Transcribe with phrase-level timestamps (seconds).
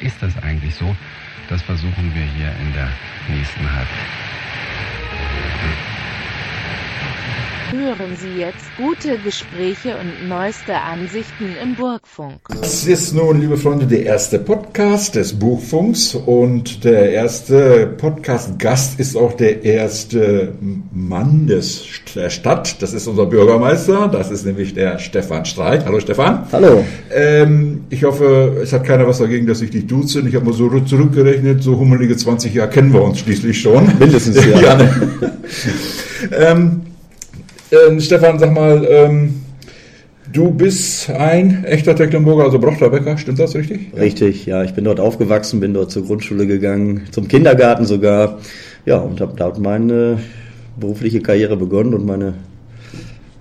[0.00, 0.96] ist das eigentlich so?
[1.48, 2.88] Das versuchen wir hier in der
[3.28, 4.30] nächsten Halbzeit.
[7.72, 12.40] Hören Sie jetzt gute Gespräche und neueste Ansichten im Burgfunk.
[12.48, 19.14] Das ist nun, liebe Freunde, der erste Podcast des Buchfunks und der erste Podcast-Gast ist
[19.16, 20.52] auch der erste
[20.92, 21.84] Mann des,
[22.16, 22.82] der Stadt.
[22.82, 25.84] Das ist unser Bürgermeister, das ist nämlich der Stefan Streich.
[25.84, 26.48] Hallo Stefan.
[26.50, 26.84] Hallo.
[27.14, 30.26] Ähm, ich hoffe, es hat keiner was dagegen, dass ich dich duze.
[30.26, 33.86] Ich habe mal so zurückgerechnet, so hummelige 20 Jahre kennen wir uns schließlich schon.
[34.00, 34.60] Mindestens, ja.
[34.60, 35.12] ja ne?
[36.36, 36.80] ähm,
[37.72, 39.34] ähm, Stefan, sag mal, ähm,
[40.32, 43.92] du bist ein echter Tecklenburger, also Brochterbecker, stimmt das richtig?
[43.96, 44.62] Richtig, ja.
[44.62, 48.38] Ich bin dort aufgewachsen, bin dort zur Grundschule gegangen, zum Kindergarten sogar.
[48.86, 50.18] Ja, und habe dort meine
[50.78, 52.34] berufliche Karriere begonnen und meine,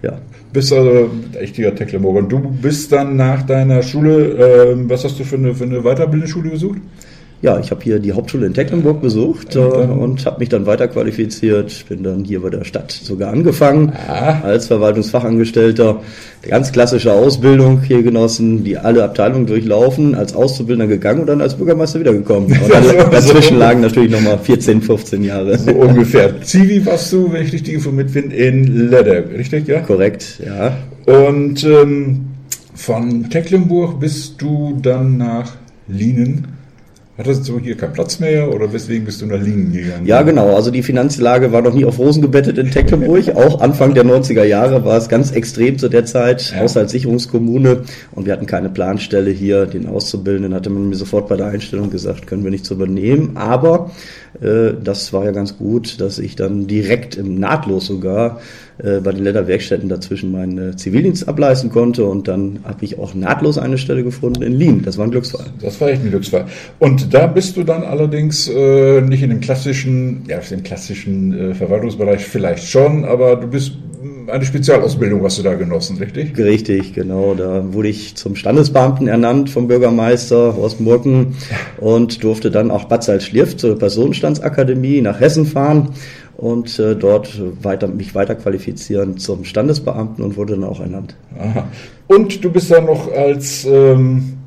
[0.01, 0.19] ja.
[0.51, 2.19] Bist also ein echter Tecklenburger.
[2.19, 5.81] Und du bist dann nach deiner Schule, äh, was hast du für eine, für eine
[5.81, 6.79] Weiterbildungsschule gesucht?
[7.41, 11.85] Ja, ich habe hier die Hauptschule in Tecklenburg besucht äh, und habe mich dann weiterqualifiziert.
[11.87, 14.41] Bin dann hier bei der Stadt sogar angefangen ah.
[14.43, 16.01] als Verwaltungsfachangestellter.
[16.41, 21.55] Ganz klassische Ausbildung hier genossen, die alle Abteilungen durchlaufen, als Auszubildender gegangen und dann als
[21.55, 22.51] Bürgermeister wiedergekommen.
[22.61, 25.57] Und dann, dazwischen lagen natürlich nochmal 14, 15 Jahre.
[25.57, 26.41] So ungefähr.
[26.41, 29.67] Zivi warst du, wenn ich richtig informiert bin, in Ledder, richtig?
[29.67, 29.79] Ja?
[29.79, 30.77] Korrekt, ja.
[31.05, 32.27] Und ähm,
[32.75, 35.53] von Tecklenburg bist du dann nach
[35.87, 36.58] Lienen
[37.19, 40.05] Hattest du hier keinen Platz mehr oder weswegen bist du nach Lingen gegangen?
[40.05, 40.55] Ja, genau.
[40.55, 43.27] Also die Finanzlage war noch nie auf Rosen gebettet in Tecklenburg.
[43.35, 46.53] Auch Anfang der 90er Jahre war es ganz extrem zu der Zeit.
[46.53, 46.61] Ja.
[46.61, 47.81] Haushaltssicherungskommune.
[48.13, 49.65] Und wir hatten keine Planstelle hier.
[49.65, 53.35] Den Auszubildenden hatte man mir sofort bei der Einstellung gesagt, können wir nichts übernehmen.
[53.35, 53.91] Aber
[54.41, 58.39] äh, das war ja ganz gut, dass ich dann direkt im nahtlos sogar
[58.83, 63.57] äh, bei den Lederwerkstätten dazwischen meinen Zivildienst ableisten konnte und dann habe ich auch nahtlos
[63.57, 64.83] eine Stelle gefunden in Lien.
[64.83, 65.47] Das war ein Glücksfall.
[65.61, 66.45] Das war echt ein Glücksfall.
[66.79, 71.53] Und da bist du dann allerdings äh, nicht in dem klassischen, ja, im klassischen äh,
[71.53, 73.73] Verwaltungsbereich vielleicht schon, aber du bist
[74.29, 76.37] eine Spezialausbildung hast du da genossen, richtig?
[76.37, 77.33] Richtig, genau.
[77.33, 81.35] Da wurde ich zum Standesbeamten ernannt vom Bürgermeister Horst Murken
[81.77, 85.89] und durfte dann auch Bad Salzschlirf zur Personenstandsakademie nach Hessen fahren
[86.39, 91.15] und äh, dort weiter, mich weiter qualifizieren zum Standesbeamten und wurde dann auch ernannt.
[91.37, 91.67] Aha.
[92.07, 94.37] Und du bist dann noch als ähm,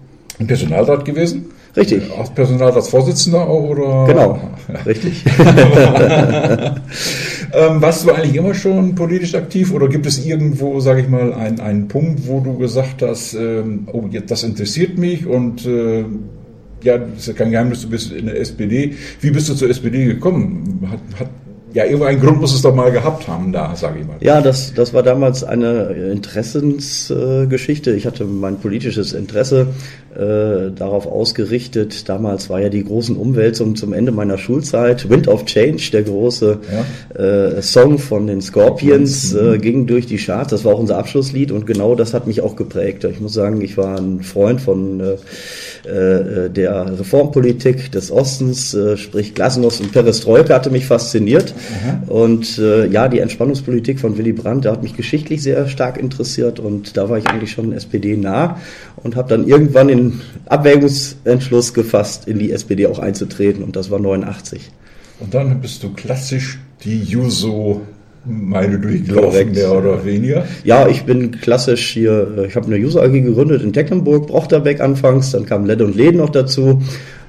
[0.46, 1.50] Personalrat gewesen?
[1.76, 2.02] Richtig.
[2.18, 4.06] Als Personalratsvorsitzender auch, oder?
[4.06, 4.40] Genau,
[4.86, 5.22] richtig.
[7.52, 11.34] ähm, warst du eigentlich immer schon politisch aktiv oder gibt es irgendwo, sage ich mal,
[11.34, 16.04] einen, einen Punkt, wo du gesagt hast, ähm, oh, das interessiert mich und äh,
[16.82, 18.94] ja, das ist ja kein Geheimnis, du bist in der SPD.
[19.20, 20.80] Wie bist du zur SPD gekommen?
[20.90, 21.28] Hat, hat
[21.74, 24.16] ja, irgendeinen Grund muss es doch mal gehabt haben da, sage ich mal.
[24.20, 27.92] Ja, das, das war damals eine Interessensgeschichte.
[27.92, 29.68] ich hatte mein politisches Interesse
[30.16, 32.08] äh, darauf ausgerichtet.
[32.08, 35.08] Damals war ja die großen Umwälzungen zum Ende meiner Schulzeit.
[35.08, 36.58] Wind of Change, der große
[37.18, 37.24] ja.
[37.24, 39.54] äh, Song von den Scorpions, mhm.
[39.54, 40.50] äh, ging durch die Charts.
[40.50, 43.04] Das war auch unser Abschlusslied und genau das hat mich auch geprägt.
[43.04, 48.96] Ich muss sagen, ich war ein Freund von äh, äh, der Reformpolitik des Ostens, äh,
[48.96, 51.54] sprich Glasnost und Perestroika hatte mich fasziniert.
[51.54, 52.08] Mhm.
[52.08, 56.60] Und äh, ja, die Entspannungspolitik von Willy Brandt, der hat mich geschichtlich sehr stark interessiert
[56.60, 58.58] und da war ich eigentlich schon SPD nah
[59.02, 63.98] und habe dann irgendwann den Abwägungsentschluss gefasst, in die SPD auch einzutreten und das war
[63.98, 64.70] 89.
[65.20, 67.82] Und dann bist du klassisch die Juso
[68.24, 70.44] meine durchlaufen, mehr oder weniger.
[70.64, 74.80] Ja, ich bin klassisch hier, äh, ich habe eine User AG gegründet in Tecklenburg, Brochterbeck
[74.80, 76.80] anfangs, dann kam Led und Läden noch dazu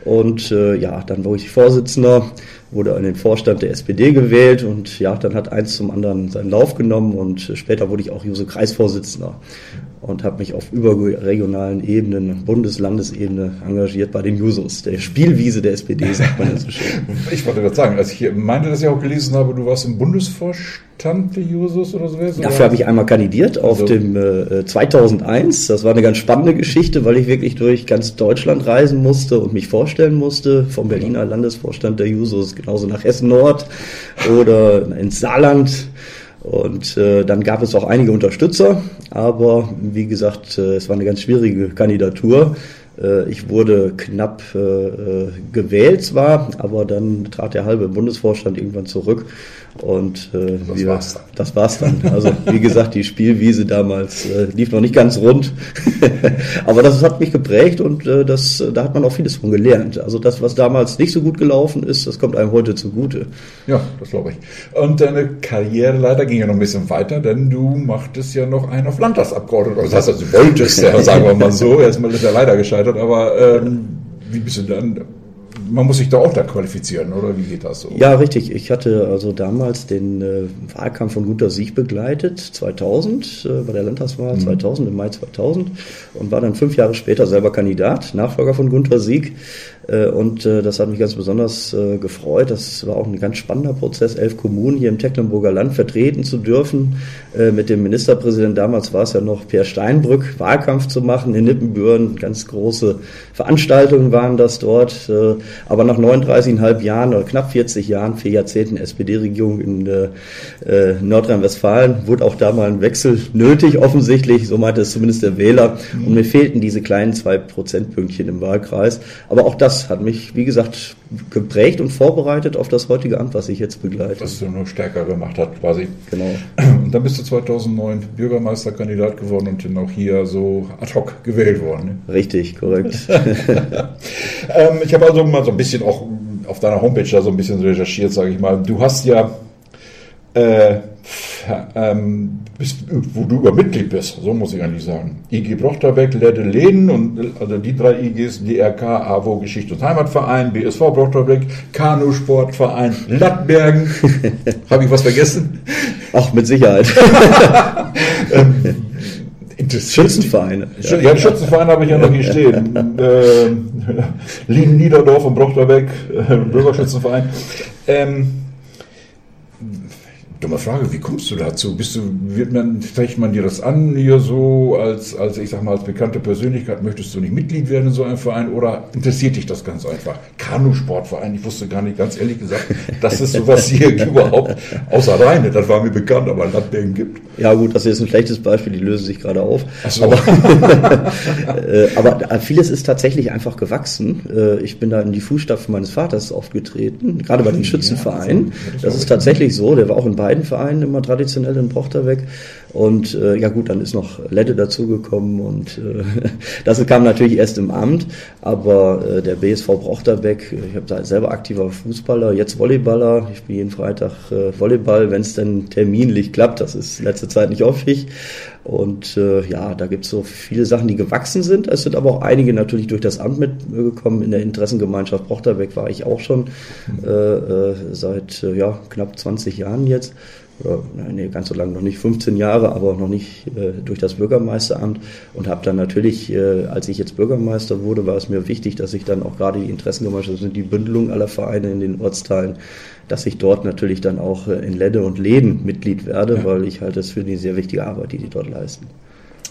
[0.06, 2.30] und äh, ja, dann wurde ich Vorsitzender,
[2.72, 6.52] wurde in den Vorstand der SPD gewählt und ja, dann hat eins zum anderen seinen
[6.52, 9.40] Lauf genommen und später wurde ich auch Juso Kreisvorsitzender
[10.04, 16.12] und habe mich auf überregionalen Ebenen, Bundeslandesebene engagiert bei den Jusos, der Spielwiese der SPD,
[16.12, 17.04] sagt man ja so schön.
[17.32, 19.98] Ich wollte gerade sagen, als ich meinte, dass ich auch gelesen habe, du warst im
[19.98, 22.18] Bundesvorstand der Jusos oder so.
[22.42, 23.94] Dafür habe ich einmal kandidiert auf also.
[23.94, 25.68] dem äh, 2001.
[25.68, 29.54] Das war eine ganz spannende Geschichte, weil ich wirklich durch ganz Deutschland reisen musste und
[29.54, 33.68] mich vorstellen musste, vom Berliner Landesvorstand der Jusos genauso nach Hessen Nord
[34.38, 35.88] oder ins Saarland
[36.44, 38.82] und äh, dann gab es auch einige Unterstützer,
[39.12, 42.56] aber wie gesagt, äh, es war eine ganz schwierige Kandidatur.
[43.02, 48.86] Äh, ich wurde knapp äh, äh, gewählt zwar, aber dann trat der halbe Bundesvorstand irgendwann
[48.86, 49.26] zurück
[49.82, 51.24] und äh, das, wir, war's dann.
[51.36, 52.02] das war's dann.
[52.12, 55.52] Also wie gesagt, die Spielwiese damals äh, lief noch nicht ganz rund,
[56.66, 60.00] aber das hat mich geprägt und äh, das, da hat man auch vieles von gelernt.
[60.00, 63.26] Also das, was damals nicht so gut gelaufen ist, das kommt einem heute zugute.
[63.66, 64.80] Ja, das glaube ich.
[64.80, 68.70] Und deine Karriere leider ging ja noch ein bisschen weiter, denn du machtest ja noch
[68.70, 69.84] einen auf Landtagsabgeordneter.
[69.84, 71.80] Das heißt, also, du wolltest ja, sagen wir mal so.
[71.80, 73.86] Erstmal ist er leider gescheitert, aber ähm,
[74.30, 75.02] wie bist du dann
[75.74, 77.92] man muss sich da auch da qualifizieren, oder wie geht das so?
[77.96, 78.52] Ja, richtig.
[78.52, 80.44] Ich hatte also damals den äh,
[80.76, 84.42] Wahlkampf von Gunter Sieg begleitet, 2000, äh, bei der Landtagswahl mhm.
[84.42, 85.72] 2000, im Mai 2000
[86.14, 89.34] und war dann fünf Jahre später selber Kandidat, Nachfolger von Gunter Sieg.
[89.88, 92.52] Äh, und äh, das hat mich ganz besonders äh, gefreut.
[92.52, 96.38] Das war auch ein ganz spannender Prozess, elf Kommunen hier im Tecklenburger Land vertreten zu
[96.38, 96.96] dürfen.
[97.36, 102.16] Mit dem Ministerpräsidenten damals war es ja noch Per Steinbrück, Wahlkampf zu machen in Nippenbüren.
[102.16, 103.00] Ganz große
[103.34, 105.10] Veranstaltungen waren das dort.
[105.68, 109.90] Aber nach 39,5 Jahren oder knapp 40 Jahren, vier Jahrzehnten SPD-Regierung in
[111.02, 114.48] Nordrhein-Westfalen, wurde auch da mal ein Wechsel nötig, offensichtlich.
[114.48, 115.80] So meinte es zumindest der Wähler.
[116.06, 119.00] Und mir fehlten diese kleinen zwei Prozentpünktchen im Wahlkreis.
[119.28, 120.96] Aber auch das das hat mich, wie gesagt,
[121.30, 124.22] geprägt und vorbereitet auf das heutige Amt, was ich jetzt begleite.
[124.22, 125.88] Was du nur stärker gemacht hat, quasi.
[126.10, 126.36] Genau.
[126.84, 131.62] Und dann bist du 2009 Bürgermeisterkandidat geworden und dann auch hier so ad hoc gewählt
[131.62, 132.02] worden.
[132.08, 132.14] Ne?
[132.14, 132.96] Richtig, korrekt.
[133.08, 136.08] ähm, ich habe also mal so ein bisschen auch
[136.48, 138.62] auf deiner Homepage da so ein bisschen recherchiert, sage ich mal.
[138.62, 139.32] Du hast ja
[140.34, 140.76] äh,
[141.76, 145.18] ähm, bist, wo du über Mitglied bist, so muss ich eigentlich sagen.
[145.32, 150.80] IG Brochterbeck, Ledde Lehnen und also die drei IGs, DRK, AWO Geschichte und Heimatverein, BSV
[150.80, 151.42] Brochterbeck,
[151.74, 153.90] Kanusportverein, Lattbergen.
[154.70, 155.62] Habe ich was vergessen?
[156.14, 156.86] Ach, mit Sicherheit.
[158.32, 158.76] ähm,
[159.70, 160.68] Schützenvereine.
[160.82, 162.98] Ja, ja Schützenvereine habe ich ja noch hier stehen.
[162.98, 163.48] äh,
[164.48, 167.30] Lien Niederdorf und Brochterbeck, äh, Bürgerschützenverein.
[167.88, 168.44] Ähm,
[170.44, 171.74] Dumme Frage, wie kommst du dazu?
[171.74, 175.64] Bist du, wird man, fängt man dir das an hier so als, als, ich sag
[175.64, 179.38] mal, als bekannte Persönlichkeit, möchtest du nicht Mitglied werden in so einem Verein oder interessiert
[179.38, 180.16] dich das ganz einfach?
[180.38, 182.66] Kanusportverein, ich wusste gar nicht, ganz ehrlich gesagt,
[183.00, 184.58] dass es sowas hier überhaupt,
[184.92, 187.22] außer Rheine, das war mir bekannt, aber Landbergen gibt.
[187.38, 189.64] Ja gut, das ist ein schlechtes Beispiel, die lösen sich gerade auf.
[189.86, 190.04] Ach so.
[190.04, 190.18] aber,
[191.66, 194.24] äh, aber vieles ist tatsächlich einfach gewachsen.
[194.30, 198.48] Äh, ich bin da in die Fußstapfen meines Vaters aufgetreten, gerade bei den Schützenvereinen.
[198.48, 201.56] Ja, das, das ist tatsächlich so, der war auch in beiden beiden Vereinen immer traditionell
[201.58, 202.28] in Brochterbeck.
[202.74, 206.04] Und äh, ja gut, dann ist noch Lette dazugekommen und äh,
[206.66, 208.08] das kam natürlich erst im Amt.
[208.42, 213.28] Aber äh, der BSV Brochterbeck, ich habe da selber aktiver Fußballer, jetzt Volleyballer.
[213.32, 216.62] Ich spiele jeden Freitag äh, Volleyball, wenn es denn terminlich klappt.
[216.62, 218.08] Das ist letzte Zeit nicht häufig.
[218.64, 221.68] Und äh, ja, da gibt es so viele Sachen, die gewachsen sind.
[221.68, 224.24] Es sind aber auch einige natürlich durch das Amt mitgekommen.
[224.24, 226.46] In der Interessengemeinschaft Brochterbeck war ich auch schon
[227.06, 230.14] äh, äh, seit äh, ja, knapp 20 Jahren jetzt.
[230.60, 234.16] Oder, nee, ganz so lange noch nicht, 15 Jahre, aber noch nicht äh, durch das
[234.16, 235.00] Bürgermeisteramt.
[235.34, 238.94] Und habe dann natürlich, äh, als ich jetzt Bürgermeister wurde, war es mir wichtig, dass
[238.94, 242.58] ich dann auch gerade die Interessengemeinschaft, sind die Bündelung aller Vereine in den Ortsteilen,
[243.08, 246.44] dass ich dort natürlich dann auch äh, in Ledde und Läden Mitglied werde, ja.
[246.46, 248.88] weil ich halte es für die sehr wichtige Arbeit, die die dort leisten.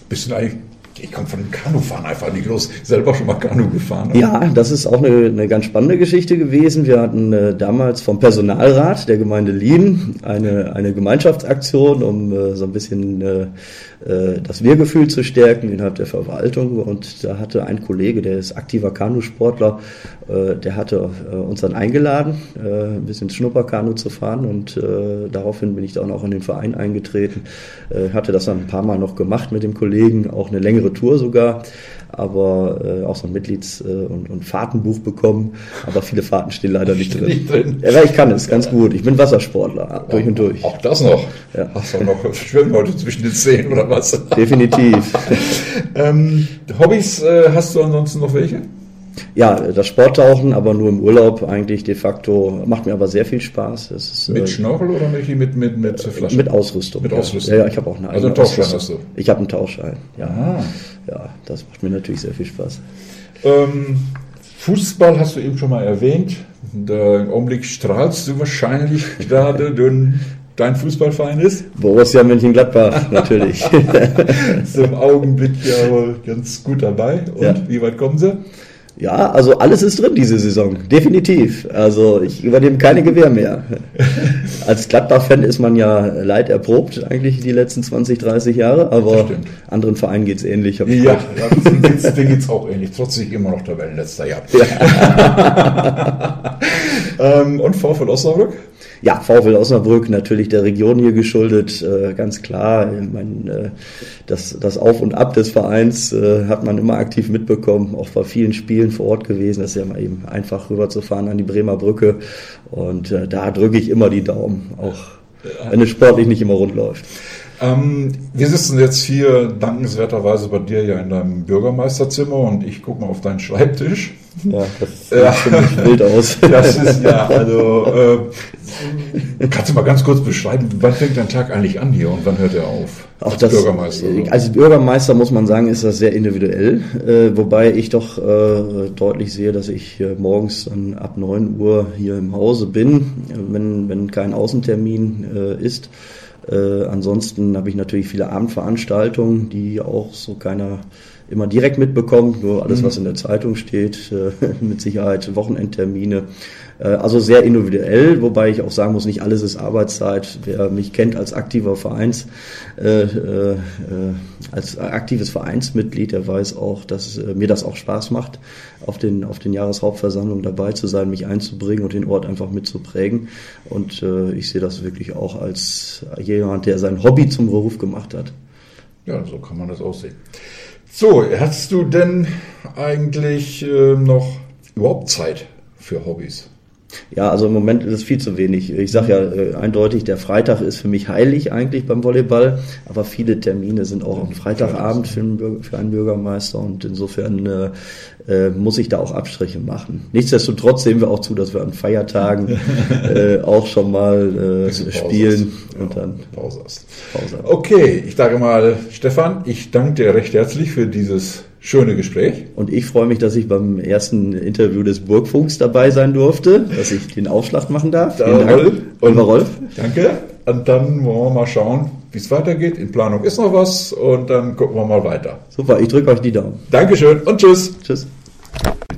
[0.09, 0.57] Bist du eigentlich
[1.01, 2.69] ich komme von dem Kanufahren einfach nicht los.
[2.83, 4.11] Selber schon mal Kanu gefahren.
[4.11, 4.21] Oder?
[4.21, 6.87] Ja, das ist auch eine, eine, ganz spannende Geschichte gewesen.
[6.87, 12.65] Wir hatten äh, damals vom Personalrat der Gemeinde Lien eine, eine Gemeinschaftsaktion, um äh, so
[12.65, 13.47] ein bisschen äh,
[14.07, 16.79] äh, das Wir-Gefühl zu stärken innerhalb der Verwaltung.
[16.83, 19.81] Und da hatte ein Kollege, der ist aktiver Kanusportler,
[20.29, 24.47] äh, der hatte äh, uns dann eingeladen, ein bisschen Schnupperkanu zu fahren.
[24.47, 24.81] Und
[25.33, 27.43] daraufhin bin ich dann auch in den Verein eingetreten.
[28.13, 31.19] Hatte das dann ein paar Mal noch gemacht mit dem Kollegen, auch eine längere Tour
[31.19, 31.63] sogar
[32.13, 35.55] aber äh, auch so ein Mitglieds- äh, und, und Fahrtenbuch bekommen.
[35.87, 37.25] Aber viele Fahrten stehen leider nicht drin.
[37.27, 37.83] nicht drin.
[37.83, 38.95] Ja, ich kann es ganz gut.
[38.95, 40.63] Ich bin Wassersportler, durch und durch.
[40.65, 41.25] Auch das noch.
[41.55, 41.71] Ja.
[41.75, 44.21] Hast du noch Schwimmen heute zwischen den Zehen oder was?
[44.37, 45.13] Definitiv.
[45.95, 46.47] ähm,
[46.79, 48.63] Hobbys äh, hast du ansonsten noch welche?
[49.35, 52.63] Ja, das Sporttauchen, aber nur im Urlaub eigentlich de facto.
[52.67, 53.91] Macht mir aber sehr viel Spaß.
[53.91, 56.37] Ist, mit äh, Schnorchel oder mit, mit, mit, mit Flasche?
[56.37, 57.03] Mit Ausrüstung.
[57.03, 57.55] Mit Ausrüstung.
[57.55, 58.99] Ja, ja ich habe auch eine Also einen Tauchschein hast du?
[59.17, 60.27] Ich habe einen Tauchschein, ja.
[60.27, 60.65] Aha.
[61.09, 62.81] Ja, das macht mir natürlich sehr viel Spaß.
[63.45, 63.99] Ähm,
[64.59, 66.37] Fußball hast du eben schon mal erwähnt.
[66.73, 70.21] Da Im Augenblick strahlst du wahrscheinlich gerade, denn
[70.57, 71.65] dein Fußballverein ist?
[71.81, 73.65] Borussia Mönchengladbach, natürlich.
[74.63, 77.25] ist im Augenblick ja wohl ganz gut dabei.
[77.35, 77.55] Und ja.
[77.67, 78.37] wie weit kommen sie?
[79.03, 81.67] Ja, also alles ist drin diese Saison, definitiv.
[81.75, 83.65] Also ich übernehme keine Gewähr mehr.
[84.69, 89.29] Als Gladbach-Fan ist man ja leid erprobt, eigentlich die letzten 20, 30 Jahre, aber
[89.69, 90.79] anderen Vereinen geht es ähnlich.
[90.79, 94.37] Ja, denen geht es auch ähnlich, trotzdem immer noch Tabellenletzter, ja.
[94.53, 96.61] ja.
[97.19, 98.53] ähm, und VfL Osnabrück?
[99.03, 102.89] Ja, VfL Osnabrück natürlich der Region hier geschuldet, äh, ganz klar.
[102.93, 103.71] Ich mein, äh,
[104.27, 108.23] das, das Auf und Ab des Vereins äh, hat man immer aktiv mitbekommen, auch bei
[108.23, 109.61] vielen Spielen vor Ort gewesen.
[109.61, 112.21] Das ist ja mal eben einfach rüberzufahren an die Bremer Brücke.
[112.71, 114.95] Und äh, da drücke ich immer die Daumen, auch
[115.69, 117.05] wenn es sportlich nicht immer rund läuft.
[117.63, 123.01] Ähm, wir sitzen jetzt hier dankenswerterweise bei dir ja in deinem Bürgermeisterzimmer und ich gucke
[123.01, 124.15] mal auf deinen Schreibtisch.
[124.45, 126.39] Ja, das sieht ziemlich wild aus.
[126.41, 128.19] Das ist ja, also äh,
[129.51, 132.39] kannst du mal ganz kurz beschreiben, wann fängt dein Tag eigentlich an hier und wann
[132.39, 133.07] hört er auf?
[133.21, 134.07] Auch als das, Bürgermeister.
[134.07, 134.31] So?
[134.31, 139.33] Als Bürgermeister muss man sagen, ist das sehr individuell, äh, wobei ich doch äh, deutlich
[139.33, 143.13] sehe, dass ich äh, morgens dann ab 9 Uhr hier im Hause bin,
[143.51, 145.89] wenn, wenn kein Außentermin äh, ist.
[146.51, 150.81] Äh, ansonsten habe ich natürlich viele Abendveranstaltungen, die auch so keiner
[151.31, 152.87] immer direkt mitbekommt, nur alles, mhm.
[152.87, 156.25] was in der Zeitung steht, äh, mit Sicherheit Wochenendtermine.
[156.83, 160.41] Äh, also sehr individuell, wobei ich auch sagen muss, nicht alles ist Arbeitszeit.
[160.45, 162.27] Wer mich kennt als aktiver Vereins,
[162.77, 163.57] äh, äh,
[164.51, 168.39] als aktives Vereinsmitglied, der weiß auch, dass äh, mir das auch Spaß macht,
[168.85, 173.29] auf den, auf den Jahreshauptversammlungen dabei zu sein, mich einzubringen und den Ort einfach mitzuprägen.
[173.65, 178.15] Und äh, ich sehe das wirklich auch als jemand, der sein Hobby zum Beruf gemacht
[178.15, 178.33] hat.
[179.07, 180.15] Ja, so kann man das aussehen.
[180.91, 182.27] So, hast du denn
[182.77, 184.37] eigentlich äh, noch
[184.75, 185.47] überhaupt Zeit
[185.79, 186.49] für Hobbys?
[187.15, 188.73] Ja, also im Moment ist es viel zu wenig.
[188.73, 193.05] Ich sage ja äh, eindeutig, der Freitag ist für mich heilig eigentlich beim Volleyball, aber
[193.05, 197.71] viele Termine sind auch am Freitagabend für einen, Bürger, für einen Bürgermeister und insofern äh,
[198.29, 200.07] äh, muss ich da auch Abstriche machen.
[200.13, 202.49] Nichtsdestotrotz sehen wir auch zu, dass wir an Feiertagen
[203.15, 206.21] äh, auch schon mal äh, spielen und dann.
[206.33, 206.61] Pause.
[207.45, 212.45] Okay, ich sage mal, Stefan, ich danke dir recht herzlich für dieses schöne Gespräch.
[212.57, 216.91] Und ich freue mich, dass ich beim ersten Interview des Burgfunks dabei sein durfte, dass
[216.91, 218.17] ich den Aufschlag machen darf.
[218.17, 218.73] Da Vielen Dank.
[219.01, 219.49] Und Rolf.
[219.77, 220.11] Danke.
[220.45, 222.79] Und dann wollen wir mal schauen, wie es weitergeht.
[222.79, 225.39] In Planung ist noch was und dann gucken wir mal weiter.
[225.51, 226.55] Super, ich drücke euch die Daumen.
[226.71, 227.73] Dankeschön und tschüss.
[227.81, 228.07] Tschüss.